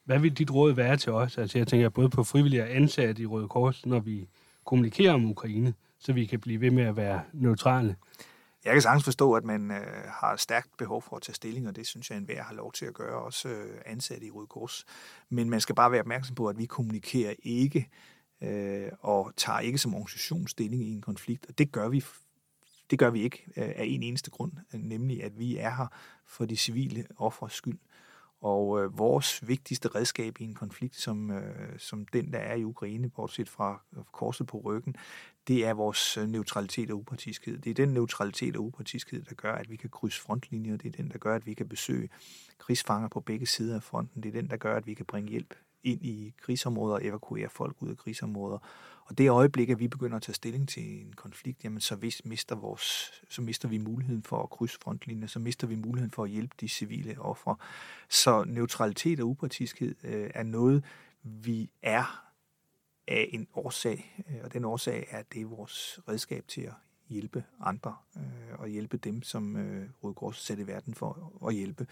Hvad 0.05 0.19
vil 0.19 0.39
dit 0.39 0.51
råd 0.51 0.73
være 0.73 0.97
til 0.97 1.13
os? 1.13 1.39
Altså 1.39 1.59
jeg 1.59 1.67
tænker 1.67 1.89
både 1.89 2.11
på 2.11 2.25
frivillige 2.25 2.63
og 2.63 2.77
ansatte 2.77 3.23
i 3.23 3.27
Røde 3.27 3.49
Kors, 3.49 3.87
når 3.87 4.01
vi 4.01 4.29
kommunikerer 4.65 5.13
om 5.13 5.31
Ukraine, 5.31 5.75
så 5.99 6.13
vi 6.13 6.27
kan 6.27 6.41
blive 6.41 6.61
ved 6.61 6.71
med 6.71 6.85
at 6.85 6.97
være 6.97 7.23
neutrale. 7.33 7.97
Jeg 8.65 8.73
kan 8.73 8.83
sagtens 8.83 9.05
forstå, 9.05 9.33
at 9.33 9.45
man 9.45 9.71
øh, 9.71 10.05
har 10.07 10.37
stærkt 10.37 10.77
behov 10.79 11.03
for 11.03 11.17
at 11.17 11.23
tage 11.23 11.35
stilling, 11.35 11.69
og 11.69 11.77
det 11.77 11.87
synes 11.87 12.11
jeg, 12.11 12.19
enhver 12.19 12.43
har 12.43 12.55
lov 12.55 12.73
til 12.73 12.87
at 12.87 12.95
gøre, 12.95 13.23
også 13.23 13.49
øh, 13.49 13.81
ansatte 13.87 14.27
i 14.27 14.31
Røde 14.31 14.47
Kors. 14.47 14.85
Men 15.29 15.51
man 15.51 15.61
skal 15.61 15.75
bare 15.75 15.93
være 15.93 16.01
opmærksom 16.01 16.35
på, 16.35 16.49
at 16.49 16.59
vi 16.59 16.67
kommunikerer 16.67 17.35
ikke 17.43 17.89
øh, 18.43 18.89
og 19.01 19.33
tager 19.37 19.59
ikke 19.59 19.79
som 19.79 19.95
organisation 19.95 20.49
stilling 20.49 20.83
i 20.83 20.93
en 20.93 21.01
konflikt. 21.01 21.47
Og 21.49 21.59
det 21.59 21.73
gør 21.73 21.89
vi, 21.89 22.05
det 22.91 22.99
gør 22.99 23.11
vi 23.11 23.23
ikke 23.23 23.45
øh, 23.57 23.69
af 23.77 23.85
en 23.85 24.03
eneste 24.03 24.31
grund, 24.31 24.53
nemlig 24.73 25.25
at 25.25 25.39
vi 25.39 25.57
er 25.57 25.71
her 25.71 25.87
for 26.27 26.45
de 26.45 26.57
civile 26.57 27.07
offers 27.19 27.53
skyld. 27.53 27.79
Og 28.45 28.83
øh, 28.83 28.99
vores 28.99 29.49
vigtigste 29.49 29.89
redskab 29.89 30.41
i 30.41 30.45
en 30.45 30.55
konflikt, 30.55 30.97
som, 30.97 31.31
øh, 31.31 31.79
som 31.79 32.07
den, 32.07 32.33
der 32.33 32.39
er 32.39 32.55
i 32.55 32.65
Ukraine, 32.65 33.11
bortset 33.11 33.49
fra 33.49 33.83
øh, 33.97 34.05
korset 34.13 34.47
på 34.47 34.61
ryggen, 34.65 34.97
det 35.49 35.67
er 35.67 35.75
vores 35.75 36.17
øh, 36.17 36.29
neutralitet 36.29 36.91
og 36.91 36.99
upartiskhed. 36.99 37.59
Det 37.59 37.71
er 37.71 37.75
den 37.75 37.89
neutralitet 37.89 38.57
og 38.57 38.65
upartiskhed, 38.65 39.23
der 39.23 39.35
gør, 39.35 39.53
at 39.53 39.71
vi 39.71 39.77
kan 39.77 39.91
krydse 39.91 40.21
frontlinjer. 40.21 40.77
Det 40.77 40.89
er 40.89 41.03
den, 41.03 41.11
der 41.11 41.19
gør, 41.19 41.37
at 41.37 41.47
vi 41.47 41.55
kan 41.55 41.69
besøge 41.69 42.09
krigsfanger 42.59 43.09
på 43.09 43.21
begge 43.21 43.47
sider 43.47 43.77
af 43.77 43.83
fronten. 43.83 44.23
Det 44.23 44.29
er 44.29 44.41
den, 44.41 44.51
der 44.51 44.57
gør, 44.57 44.77
at 44.77 44.87
vi 44.87 44.95
kan 44.95 45.07
bringe 45.07 45.31
hjælp 45.31 45.55
ind 45.85 46.05
i 46.05 46.35
krigsområder 46.43 46.95
og 46.95 47.05
evakuere 47.05 47.49
folk 47.49 47.77
ud 47.83 47.91
af 47.91 47.97
krigsområder. 47.97 48.59
Og 49.05 49.19
det 49.19 49.31
øjeblik, 49.31 49.71
at 49.71 49.79
vi 49.79 49.89
begynder 49.89 50.17
at 50.17 50.23
tage 50.23 50.35
stilling 50.35 50.69
til 50.69 51.01
en 51.01 51.13
konflikt, 51.13 51.65
jamen 51.65 51.81
så, 51.81 51.97
hvis 51.97 52.25
mister 52.25 52.55
vores, 52.57 53.13
så 53.29 53.43
mister 53.43 53.69
vi 53.69 53.79
muligheden 53.79 54.23
for 54.23 54.43
at 54.43 54.51
krydse 54.51 54.79
frontlinjen, 54.83 55.29
så 55.29 55.39
mister 55.39 55.67
vi 55.67 55.75
muligheden 55.75 56.11
for 56.11 56.25
at 56.25 56.31
hjælpe 56.31 56.55
de 56.61 56.69
civile 56.69 57.21
ofre. 57.21 57.57
Så 58.09 58.45
neutralitet 58.45 59.21
og 59.21 59.29
upartiskhed 59.29 59.95
øh, 60.05 60.31
er 60.35 60.43
noget, 60.43 60.85
vi 61.23 61.71
er 61.83 62.31
af 63.09 63.29
en 63.33 63.47
årsag, 63.55 64.25
øh, 64.31 64.37
og 64.45 64.53
den 64.53 64.65
årsag 64.65 65.07
er, 65.11 65.19
at 65.19 65.33
det 65.33 65.43
er 65.43 65.47
vores 65.47 66.01
redskab 66.09 66.45
til 66.49 66.61
at 66.61 66.73
hjælpe 67.09 67.45
andre 67.61 67.97
øh, 68.17 68.61
og 68.61 68.69
hjælpe 68.69 68.97
dem, 68.97 69.23
som 69.23 69.57
øh, 69.57 69.89
Røde 70.03 70.15
Kors 70.15 70.39
sat 70.39 70.59
i 70.59 70.67
verden 70.67 70.95
for 70.95 71.33
at 71.49 71.55
hjælpe. 71.55 71.87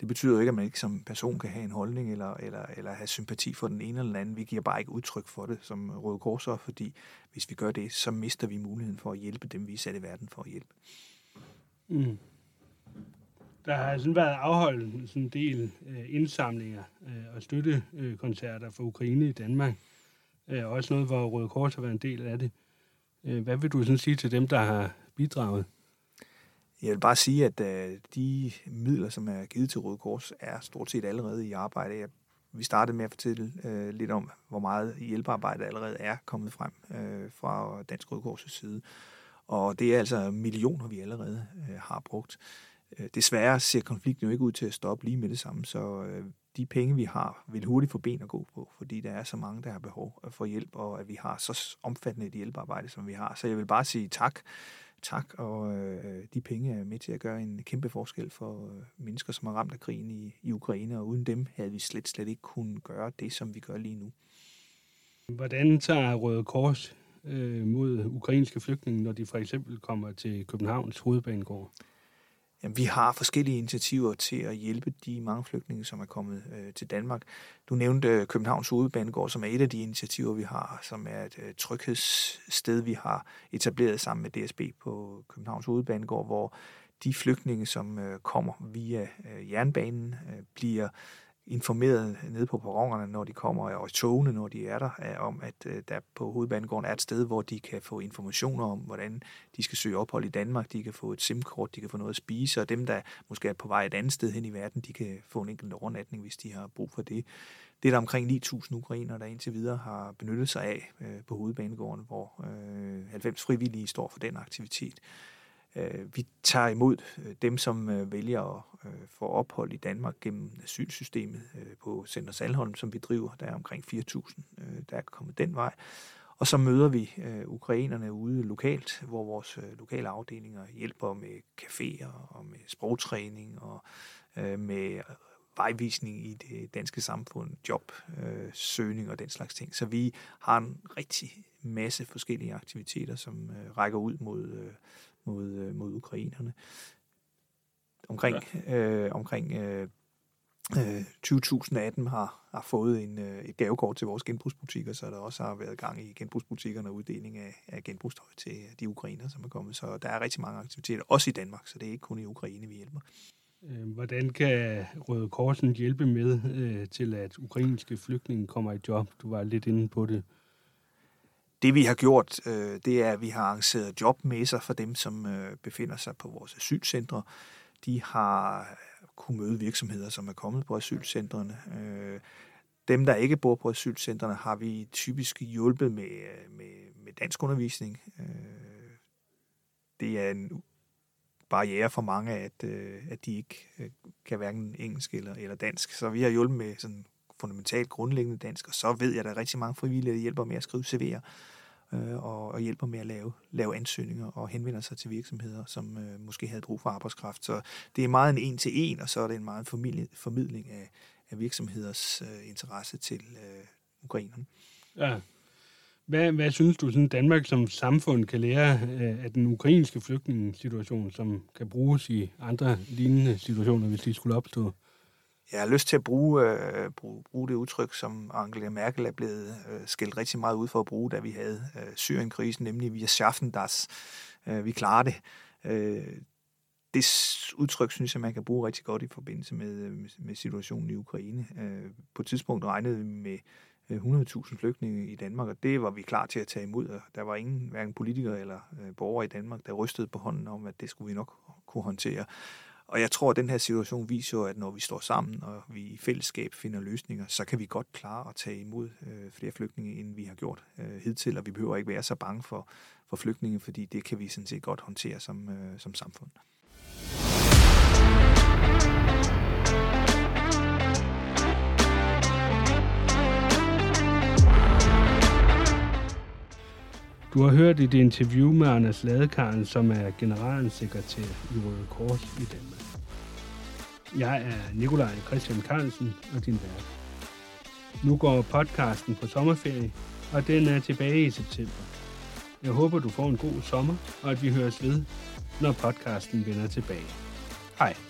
Det 0.00 0.08
betyder 0.08 0.32
jo 0.32 0.38
ikke, 0.38 0.48
at 0.48 0.54
man 0.54 0.64
ikke 0.64 0.80
som 0.80 1.00
person 1.00 1.38
kan 1.38 1.50
have 1.50 1.64
en 1.64 1.70
holdning 1.70 2.12
eller, 2.12 2.34
eller, 2.34 2.66
eller 2.76 2.92
have 2.92 3.06
sympati 3.06 3.52
for 3.52 3.68
den 3.68 3.80
ene 3.80 3.98
eller 3.98 4.12
den 4.12 4.16
anden. 4.16 4.36
Vi 4.36 4.44
giver 4.44 4.62
bare 4.62 4.78
ikke 4.78 4.92
udtryk 4.92 5.26
for 5.26 5.46
det 5.46 5.58
som 5.62 5.90
Røde 5.90 6.18
Kors, 6.18 6.44
fordi 6.44 6.94
hvis 7.32 7.50
vi 7.50 7.54
gør 7.54 7.70
det, 7.70 7.92
så 7.92 8.10
mister 8.10 8.46
vi 8.46 8.56
muligheden 8.56 8.98
for 8.98 9.12
at 9.12 9.18
hjælpe 9.18 9.48
dem, 9.48 9.66
vi 9.66 9.72
er 9.72 9.78
sat 9.78 9.96
i 9.96 10.02
verden 10.02 10.28
for 10.28 10.42
at 10.42 10.50
hjælpe. 10.50 10.74
Mm. 11.88 12.18
Der 13.64 13.74
har 13.74 13.98
sådan 13.98 14.14
været 14.14 14.36
afholdt 14.40 15.08
sådan 15.08 15.22
en 15.22 15.28
del 15.28 15.72
øh, 15.86 16.14
indsamlinger 16.14 16.82
øh, 17.06 17.36
og 17.36 17.42
støttekoncerter 17.42 18.66
øh, 18.66 18.72
for 18.72 18.82
Ukraine 18.82 19.28
i 19.28 19.32
Danmark. 19.32 19.74
Øh, 20.48 20.66
også 20.66 20.94
noget, 20.94 21.08
hvor 21.08 21.26
Røde 21.26 21.48
Kors 21.48 21.74
har 21.74 21.82
været 21.82 21.92
en 21.92 21.98
del 21.98 22.26
af 22.26 22.38
det. 22.38 22.44
Øh, 22.44 22.67
Øh, 23.28 23.42
hvad 23.42 23.56
vil 23.56 23.70
du 23.70 23.82
sådan 23.82 23.98
sige 23.98 24.16
til 24.16 24.30
dem, 24.30 24.48
der 24.48 24.58
har 24.58 24.94
bidraget? 25.14 25.64
Jeg 26.82 26.90
vil 26.90 27.00
bare 27.00 27.16
sige, 27.16 27.44
at 27.46 27.60
øh, 27.60 27.98
de 28.14 28.52
midler, 28.66 29.08
som 29.08 29.28
er 29.28 29.44
givet 29.44 29.70
til 29.70 29.80
Røde 29.80 29.98
Kors, 29.98 30.32
er 30.40 30.60
stort 30.60 30.90
set 30.90 31.04
allerede 31.04 31.46
i 31.48 31.52
arbejde. 31.52 31.98
Jeg, 31.98 32.08
vi 32.52 32.64
startede 32.64 32.96
med 32.96 33.04
at 33.04 33.10
fortælle 33.10 33.52
øh, 33.64 33.94
lidt 33.94 34.10
om, 34.10 34.30
hvor 34.48 34.58
meget 34.58 34.96
hjælpearbejde 34.96 35.64
allerede 35.64 35.96
er 36.00 36.16
kommet 36.24 36.52
frem 36.52 36.72
fra 37.34 37.82
Dansk 37.82 38.12
Røde 38.12 38.22
Kors' 38.22 38.48
side. 38.48 38.80
Og 39.46 39.78
det 39.78 39.94
er 39.94 39.98
altså 39.98 40.30
millioner, 40.30 40.88
vi 40.88 41.00
allerede 41.00 41.46
har 41.78 42.02
brugt. 42.04 42.38
Øh, 42.98 43.08
desværre 43.14 43.60
ser 43.60 43.80
konflikten 43.80 44.26
jo 44.26 44.32
ikke 44.32 44.44
ud 44.44 44.52
til 44.52 44.66
at 44.66 44.74
stoppe 44.74 45.04
lige 45.04 45.16
med 45.16 45.28
det 45.28 45.38
samme, 45.38 45.64
så 45.64 46.02
øh, 46.02 46.24
de 46.56 46.66
penge, 46.66 46.94
vi 46.94 47.04
har, 47.04 47.44
vil 47.48 47.64
hurtigt 47.64 47.92
få 47.92 47.98
ben 47.98 48.22
at 48.22 48.28
gå 48.28 48.46
på, 48.54 48.72
fordi 48.78 49.00
der 49.00 49.10
er 49.10 49.24
så 49.24 49.36
mange, 49.36 49.62
der 49.62 49.70
har 49.70 49.78
behov 49.78 50.20
øh, 50.24 50.32
for 50.32 50.44
hjælp, 50.44 50.76
og 50.76 51.00
at 51.00 51.08
vi 51.08 51.16
har 51.20 51.36
så 51.38 51.76
omfattende 51.82 52.26
et 52.26 52.32
hjælpearbejde, 52.32 52.88
som 52.88 53.06
vi 53.06 53.12
har. 53.12 53.34
Så 53.34 53.48
jeg 53.48 53.56
vil 53.56 53.66
bare 53.66 53.84
sige 53.84 54.08
tak. 54.08 54.40
Tak, 55.02 55.34
og 55.38 55.76
øh, 55.76 56.24
de 56.34 56.40
penge 56.40 56.74
er 56.74 56.84
med 56.84 56.98
til 56.98 57.12
at 57.12 57.20
gøre 57.20 57.42
en 57.42 57.62
kæmpe 57.62 57.88
forskel 57.88 58.30
for 58.30 58.66
øh, 58.66 58.82
mennesker, 58.96 59.32
som 59.32 59.48
er 59.48 59.52
ramt 59.52 59.72
af 59.72 59.80
krigen 59.80 60.10
i, 60.10 60.34
i 60.42 60.52
Ukraine, 60.52 60.98
og 60.98 61.06
uden 61.06 61.24
dem 61.24 61.46
havde 61.54 61.70
vi 61.70 61.78
slet, 61.78 62.08
slet 62.08 62.28
ikke 62.28 62.42
kunnet 62.42 62.82
gøre 62.84 63.12
det, 63.20 63.32
som 63.32 63.54
vi 63.54 63.60
gør 63.60 63.76
lige 63.76 63.94
nu. 63.94 64.12
Hvordan 65.28 65.80
tager 65.80 66.14
Røde 66.14 66.44
Kors 66.44 66.96
øh, 67.24 67.66
mod 67.66 68.04
ukrainske 68.04 68.60
flygtninge, 68.60 69.02
når 69.02 69.12
de 69.12 69.26
for 69.26 69.38
eksempel 69.38 69.78
kommer 69.78 70.12
til 70.12 70.46
Københavns 70.46 70.98
hovedbanegård? 70.98 71.72
Jamen, 72.62 72.76
vi 72.76 72.84
har 72.84 73.12
forskellige 73.12 73.58
initiativer 73.58 74.14
til 74.14 74.36
at 74.36 74.56
hjælpe 74.56 74.92
de 75.06 75.20
mange 75.20 75.44
flygtninge, 75.44 75.84
som 75.84 76.00
er 76.00 76.04
kommet 76.04 76.42
øh, 76.56 76.74
til 76.74 76.86
Danmark. 76.90 77.22
Du 77.68 77.74
nævnte 77.74 78.08
øh, 78.08 78.26
Københavns 78.26 78.68
Hovedbanegård, 78.68 79.30
som 79.30 79.44
er 79.44 79.48
et 79.48 79.60
af 79.60 79.70
de 79.70 79.82
initiativer, 79.82 80.32
vi 80.34 80.42
har, 80.42 80.78
som 80.82 81.06
er 81.10 81.24
et 81.24 81.38
øh, 81.38 81.54
tryghedssted, 81.58 82.80
vi 82.80 82.92
har 82.92 83.26
etableret 83.52 84.00
sammen 84.00 84.22
med 84.22 84.30
DSB 84.30 84.60
på 84.82 85.24
Københavns 85.28 85.66
Hovedbanegård, 85.66 86.26
hvor 86.26 86.54
de 87.04 87.14
flygtninge, 87.14 87.66
som 87.66 87.98
øh, 87.98 88.18
kommer 88.18 88.52
via 88.72 89.08
øh, 89.32 89.50
jernbanen, 89.52 90.14
øh, 90.28 90.42
bliver 90.54 90.88
informeret 91.48 92.16
nede 92.30 92.46
på 92.46 92.58
perronerne, 92.58 93.12
når 93.12 93.24
de 93.24 93.32
kommer, 93.32 93.70
og 93.70 93.88
i 93.88 93.92
togene, 93.92 94.32
når 94.32 94.48
de 94.48 94.68
er 94.68 94.78
der, 94.78 95.16
om, 95.18 95.40
at 95.42 95.54
øh, 95.66 95.82
der 95.88 96.00
på 96.14 96.32
hovedbanegården 96.32 96.84
er 96.84 96.92
et 96.92 97.02
sted, 97.02 97.26
hvor 97.26 97.42
de 97.42 97.60
kan 97.60 97.82
få 97.82 98.00
informationer 98.00 98.64
om, 98.64 98.78
hvordan 98.78 99.22
de 99.56 99.62
skal 99.62 99.78
søge 99.78 99.96
ophold 99.96 100.24
i 100.24 100.28
Danmark. 100.28 100.72
De 100.72 100.82
kan 100.82 100.92
få 100.92 101.12
et 101.12 101.22
SIM-kort, 101.22 101.74
de 101.74 101.80
kan 101.80 101.90
få 101.90 101.96
noget 101.96 102.10
at 102.10 102.16
spise, 102.16 102.60
og 102.60 102.68
dem, 102.68 102.86
der 102.86 103.00
måske 103.28 103.48
er 103.48 103.52
på 103.52 103.68
vej 103.68 103.84
et 103.84 103.94
andet 103.94 104.12
sted 104.12 104.32
hen 104.32 104.44
i 104.44 104.52
verden, 104.52 104.82
de 104.82 104.92
kan 104.92 105.18
få 105.28 105.40
en 105.40 105.48
enkelt 105.48 105.72
overnatning, 105.72 106.22
hvis 106.22 106.36
de 106.36 106.52
har 106.52 106.66
brug 106.66 106.90
for 106.90 107.02
det. 107.02 107.24
Det 107.82 107.88
er 107.88 107.92
der 107.92 107.98
omkring 107.98 108.30
9.000 108.30 108.74
ukrainer, 108.74 109.18
der 109.18 109.26
indtil 109.26 109.54
videre 109.54 109.76
har 109.76 110.12
benyttet 110.18 110.48
sig 110.48 110.64
af 110.64 110.92
øh, 111.00 111.24
på 111.26 111.36
hovedbanegården, 111.36 112.04
hvor 112.06 112.44
øh, 112.44 113.10
90 113.10 113.42
frivillige 113.42 113.86
står 113.86 114.08
for 114.08 114.18
den 114.18 114.36
aktivitet. 114.36 115.00
Øh, 115.76 116.16
vi 116.16 116.26
tager 116.42 116.68
imod 116.68 116.96
øh, 117.18 117.34
dem, 117.42 117.58
som 117.58 117.88
øh, 117.88 118.12
vælger 118.12 118.42
at 118.84 118.90
øh, 118.90 119.08
få 119.08 119.26
ophold 119.26 119.72
i 119.72 119.76
Danmark 119.76 120.14
gennem 120.20 120.50
asylsystemet 120.62 121.42
øh, 121.54 121.76
på 121.82 122.04
Center 122.08 122.32
Salholm, 122.32 122.74
som 122.74 122.92
vi 122.92 122.98
driver. 122.98 123.30
Der 123.40 123.46
er 123.46 123.54
omkring 123.54 123.84
4.000, 123.94 124.42
øh, 124.58 124.82
der 124.90 124.96
er 124.96 125.02
kommet 125.02 125.38
den 125.38 125.54
vej. 125.54 125.74
Og 126.38 126.46
så 126.46 126.56
møder 126.56 126.88
vi 126.88 127.14
øh, 127.18 127.48
ukrainerne 127.48 128.12
ude 128.12 128.42
lokalt, 128.42 129.04
hvor 129.08 129.24
vores 129.24 129.58
øh, 129.58 129.78
lokale 129.78 130.08
afdelinger 130.08 130.66
hjælper 130.74 131.14
med 131.14 131.40
caféer 131.62 132.36
og 132.36 132.46
med 132.46 132.58
sprogtræning 132.66 133.62
og 133.62 133.84
øh, 134.36 134.58
med 134.58 134.90
øh, 134.90 135.02
vejvisning 135.56 136.26
i 136.26 136.34
det 136.34 136.74
danske 136.74 137.00
samfund, 137.00 137.50
job, 137.68 137.92
øh, 138.18 138.50
søgning 138.52 139.10
og 139.10 139.18
den 139.18 139.28
slags 139.28 139.54
ting. 139.54 139.74
Så 139.74 139.86
vi 139.86 140.14
har 140.40 140.56
en 140.58 140.80
rigtig 140.96 141.44
masse 141.62 142.06
forskellige 142.06 142.54
aktiviteter, 142.54 143.16
som 143.16 143.50
øh, 143.50 143.76
rækker 143.76 143.98
ud 143.98 144.16
mod, 144.20 144.52
øh, 144.52 144.72
mod, 145.28 145.46
øh, 145.52 145.74
mod 145.74 145.94
ukrainerne. 145.94 146.52
Omkring, 148.08 148.36
ja. 148.66 148.76
øh, 148.76 149.14
omkring 149.14 149.52
øh, 149.52 149.88
20.000 150.72 151.76
af 151.78 151.92
dem 151.92 152.06
har, 152.06 152.48
har 152.50 152.62
fået 152.62 153.02
en, 153.02 153.18
øh, 153.18 153.42
et 153.44 153.56
gavekort 153.56 153.96
til 153.96 154.06
vores 154.06 154.22
genbrugsbutikker, 154.22 154.92
så 154.92 155.06
der 155.06 155.16
også 155.16 155.42
har 155.42 155.54
været 155.54 155.78
gang 155.78 156.00
i 156.02 156.12
genbrugsbutikkerne 156.12 156.88
og 156.88 156.94
uddeling 156.94 157.38
af, 157.38 157.62
af 157.68 157.84
genbrugstøj 157.84 158.26
til 158.36 158.52
de 158.80 158.88
ukrainer, 158.88 159.28
som 159.28 159.44
er 159.44 159.48
kommet. 159.48 159.76
Så 159.76 159.98
der 160.02 160.08
er 160.08 160.20
rigtig 160.20 160.40
mange 160.40 160.58
aktiviteter, 160.58 161.02
også 161.08 161.30
i 161.30 161.32
Danmark, 161.32 161.66
så 161.66 161.78
det 161.78 161.88
er 161.88 161.92
ikke 161.92 162.02
kun 162.02 162.18
i 162.18 162.24
Ukraine, 162.24 162.66
vi 162.66 162.74
hjælper. 162.74 163.00
Øh, 163.62 163.92
hvordan 163.94 164.30
kan 164.30 164.84
Røde 165.08 165.28
Korsen 165.28 165.74
hjælpe 165.74 166.06
med 166.06 166.40
øh, 166.54 166.88
til, 166.88 167.14
at 167.14 167.38
ukrainske 167.38 167.96
flygtninge 167.96 168.46
kommer 168.46 168.72
i 168.72 168.78
job? 168.88 169.10
Du 169.22 169.30
var 169.30 169.42
lidt 169.42 169.66
inde 169.66 169.88
på 169.88 170.06
det. 170.06 170.22
Det 171.62 171.74
vi 171.74 171.84
har 171.84 171.94
gjort, 171.94 172.46
øh, 172.46 172.80
det 172.84 173.02
er, 173.02 173.12
at 173.12 173.20
vi 173.20 173.28
har 173.28 173.42
arrangeret 173.42 174.00
jobmesser 174.00 174.60
for 174.60 174.74
dem, 174.74 174.94
som 174.94 175.26
øh, 175.26 175.56
befinder 175.56 175.96
sig 175.96 176.16
på 176.16 176.28
vores 176.28 176.54
asylcentre. 176.56 177.22
De 177.84 178.02
har 178.02 178.60
øh, 178.60 179.08
kunne 179.16 179.38
møde 179.38 179.58
virksomheder, 179.58 180.08
som 180.08 180.28
er 180.28 180.32
kommet 180.32 180.66
på 180.66 180.76
asylcentrene. 180.76 181.58
Øh, 181.78 182.20
dem, 182.88 183.06
der 183.06 183.14
ikke 183.14 183.36
bor 183.36 183.54
på 183.54 183.70
asylcentrene, 183.70 184.34
har 184.34 184.56
vi 184.56 184.88
typisk 184.92 185.40
hjulpet 185.40 185.92
med, 185.92 186.10
øh, 186.10 186.50
med, 186.56 186.94
med 187.04 187.12
dansk 187.12 187.42
undervisning. 187.42 188.00
Øh, 188.18 188.26
det 190.00 190.20
er 190.20 190.30
en 190.30 190.62
barriere 191.48 191.90
for 191.90 192.02
mange, 192.02 192.32
at, 192.32 192.64
øh, 192.64 193.02
at 193.10 193.24
de 193.24 193.36
ikke 193.36 193.68
øh, 193.78 193.90
kan 194.24 194.38
hverken 194.38 194.74
engelsk 194.78 195.14
eller, 195.14 195.34
eller 195.34 195.54
dansk. 195.56 195.92
Så 195.92 196.10
vi 196.10 196.22
har 196.22 196.30
hjulpet 196.30 196.56
med 196.56 196.76
sådan 196.76 197.06
fundamentalt 197.40 197.88
grundlæggende 197.88 198.38
dansk, 198.38 198.68
og 198.68 198.74
så 198.74 198.92
ved 198.92 199.10
jeg, 199.10 199.18
at 199.18 199.24
der 199.24 199.30
er 199.30 199.36
rigtig 199.36 199.58
mange 199.58 199.74
frivillige, 199.74 200.12
der 200.12 200.20
hjælper 200.20 200.44
med 200.44 200.56
at 200.56 200.62
skrive 200.62 200.84
CV'er 200.86 201.20
øh, 201.92 202.24
og, 202.24 202.48
og 202.48 202.60
hjælper 202.60 202.86
med 202.86 202.98
at 202.98 203.06
lave, 203.06 203.32
lave 203.50 203.76
ansøgninger 203.76 204.26
og 204.26 204.48
henvender 204.48 204.80
sig 204.80 204.96
til 204.96 205.10
virksomheder, 205.10 205.64
som 205.64 205.98
øh, 205.98 206.20
måske 206.20 206.48
havde 206.48 206.60
brug 206.60 206.80
for 206.80 206.90
arbejdskraft. 206.90 207.44
Så 207.44 207.60
det 207.96 208.04
er 208.04 208.08
meget 208.08 208.30
en 208.30 208.38
en-til-en, 208.38 209.00
og 209.00 209.08
så 209.08 209.20
er 209.20 209.28
det 209.28 209.36
en 209.36 209.44
meget 209.44 209.66
formidling, 209.66 210.08
formidling 210.12 210.70
af, 210.70 210.90
af 211.30 211.38
virksomheders 211.38 212.22
øh, 212.22 212.48
interesse 212.48 212.96
til 212.96 213.20
øh, 213.20 213.64
ukrainerne. 214.02 214.46
Ja. 214.96 215.20
Hvad, 216.06 216.32
hvad 216.32 216.50
synes 216.50 216.76
du, 216.76 216.90
sådan 216.90 217.08
Danmark 217.08 217.46
som 217.46 217.66
samfund 217.66 218.24
kan 218.24 218.40
lære 218.40 218.80
øh, 218.82 219.24
af 219.24 219.32
den 219.32 219.46
ukrainske 219.46 220.00
flygtningssituation, 220.00 221.10
som 221.12 221.42
kan 221.56 221.68
bruges 221.68 222.10
i 222.10 222.30
andre 222.38 222.78
lignende 222.88 223.38
situationer, 223.38 223.88
hvis 223.88 224.00
de 224.00 224.14
skulle 224.14 224.36
opstå? 224.36 224.72
Jeg 225.52 225.60
har 225.60 225.66
lyst 225.66 225.88
til 225.88 225.96
at 225.96 226.04
bruge, 226.04 226.42
øh, 226.42 226.90
bruge, 226.90 227.22
bruge 227.30 227.48
det 227.48 227.54
udtryk, 227.54 227.94
som 227.94 228.30
Angela 228.34 228.68
Merkel 228.68 229.06
er 229.06 229.10
blevet 229.10 229.56
øh, 229.70 229.80
skældt 229.86 230.16
rigtig 230.16 230.38
meget 230.38 230.54
ud 230.54 230.68
for 230.68 230.80
at 230.80 230.86
bruge, 230.86 231.10
da 231.10 231.18
vi 231.18 231.30
havde 231.30 231.62
øh, 231.76 231.96
Syrienkrisen, 231.96 232.64
nemlig 232.64 232.94
vi 232.94 233.06
schaffen 233.06 233.50
das. 233.50 233.88
Øh, 234.46 234.64
vi 234.64 234.72
klarer 234.72 235.02
det. 235.02 235.14
Øh, 235.64 236.16
det 236.94 237.06
udtryk 237.58 237.90
synes 237.90 238.14
jeg, 238.14 238.20
man 238.20 238.34
kan 238.34 238.44
bruge 238.44 238.66
rigtig 238.66 238.84
godt 238.84 239.02
i 239.02 239.08
forbindelse 239.12 239.54
med, 239.54 239.72
øh, 239.72 239.92
med, 239.92 240.10
med 240.18 240.34
situationen 240.34 240.90
i 240.90 240.94
Ukraine. 240.94 241.46
Øh, 241.58 241.90
på 242.14 242.22
et 242.22 242.26
tidspunkt 242.26 242.64
regnede 242.64 242.96
vi 242.96 243.04
med 243.04 243.38
øh, 243.90 243.96
100.000 243.96 244.56
flygtninge 244.56 245.06
i 245.06 245.16
Danmark, 245.16 245.48
og 245.48 245.62
det 245.62 245.82
var 245.82 245.90
vi 245.90 246.02
klar 246.02 246.26
til 246.26 246.40
at 246.40 246.46
tage 246.46 246.66
imod. 246.66 246.86
Og 246.86 247.00
der 247.14 247.22
var 247.22 247.34
ingen, 247.34 247.68
hverken 247.70 247.94
politikere 247.94 248.40
eller 248.40 248.60
øh, 248.82 248.96
borgere 248.96 249.24
i 249.24 249.28
Danmark, 249.28 249.60
der 249.66 249.72
rystede 249.72 250.06
på 250.06 250.18
hånden 250.18 250.48
om, 250.48 250.66
at 250.66 250.80
det 250.80 250.90
skulle 250.90 251.08
vi 251.08 251.14
nok 251.14 251.32
kunne 251.66 251.84
håndtere. 251.84 252.24
Og 252.88 253.00
jeg 253.00 253.10
tror, 253.10 253.30
at 253.30 253.36
den 253.36 253.50
her 253.50 253.58
situation 253.58 254.08
viser 254.08 254.38
jo, 254.38 254.44
at 254.44 254.56
når 254.58 254.70
vi 254.70 254.80
står 254.80 255.00
sammen, 255.00 255.42
og 255.42 255.62
vi 255.68 255.80
i 255.80 255.96
fællesskab 255.96 256.54
finder 256.54 256.80
løsninger, 256.80 257.24
så 257.28 257.44
kan 257.44 257.58
vi 257.58 257.66
godt 257.66 257.92
klare 257.92 258.28
at 258.28 258.36
tage 258.36 258.60
imod 258.60 258.88
øh, 259.06 259.32
flere 259.32 259.52
flygtninge, 259.52 260.00
end 260.00 260.14
vi 260.14 260.24
har 260.24 260.34
gjort 260.34 260.64
øh, 260.78 261.00
hidtil, 261.04 261.38
og 261.38 261.46
vi 261.46 261.50
behøver 261.50 261.76
ikke 261.76 261.88
være 261.88 262.02
så 262.02 262.14
bange 262.14 262.42
for, 262.42 262.68
for 263.08 263.16
flygtninge, 263.16 263.60
fordi 263.60 263.84
det 263.84 264.04
kan 264.04 264.18
vi 264.18 264.28
sådan 264.28 264.46
set 264.46 264.62
godt 264.62 264.80
håndtere 264.80 265.20
som, 265.20 265.48
øh, 265.48 265.78
som 265.78 265.94
samfund. 265.94 266.30
Du 277.34 277.42
har 277.42 277.50
hørt 277.50 277.80
et 277.80 277.94
interview 277.94 278.52
med 278.52 278.66
Anders 278.66 279.04
Ladekaren, 279.04 279.64
som 279.64 279.90
er 279.90 280.10
generalsekretær 280.18 281.22
i 281.22 281.58
Røde 281.66 281.86
Kors 281.90 282.22
i 282.22 282.44
Danmark. 282.44 282.80
Jeg 284.18 284.42
er 284.42 284.74
Nikolaj 284.74 285.16
Christian 285.26 285.60
Carlsen 285.60 286.14
og 286.34 286.46
din 286.46 286.54
vært. 286.54 286.86
Nu 288.04 288.16
går 288.16 288.42
podcasten 288.42 289.14
på 289.14 289.26
sommerferie, 289.26 289.92
og 290.32 290.46
den 290.46 290.68
er 290.68 290.80
tilbage 290.80 291.26
i 291.26 291.30
september. 291.30 291.84
Jeg 292.62 292.72
håber, 292.72 292.98
du 292.98 293.08
får 293.08 293.28
en 293.28 293.36
god 293.36 293.62
sommer, 293.62 293.94
og 294.22 294.30
at 294.30 294.42
vi 294.42 294.50
høres 294.50 294.82
ved, 294.82 295.02
når 295.60 295.72
podcasten 295.72 296.46
vender 296.46 296.66
tilbage. 296.66 297.06
Hej. 297.78 298.07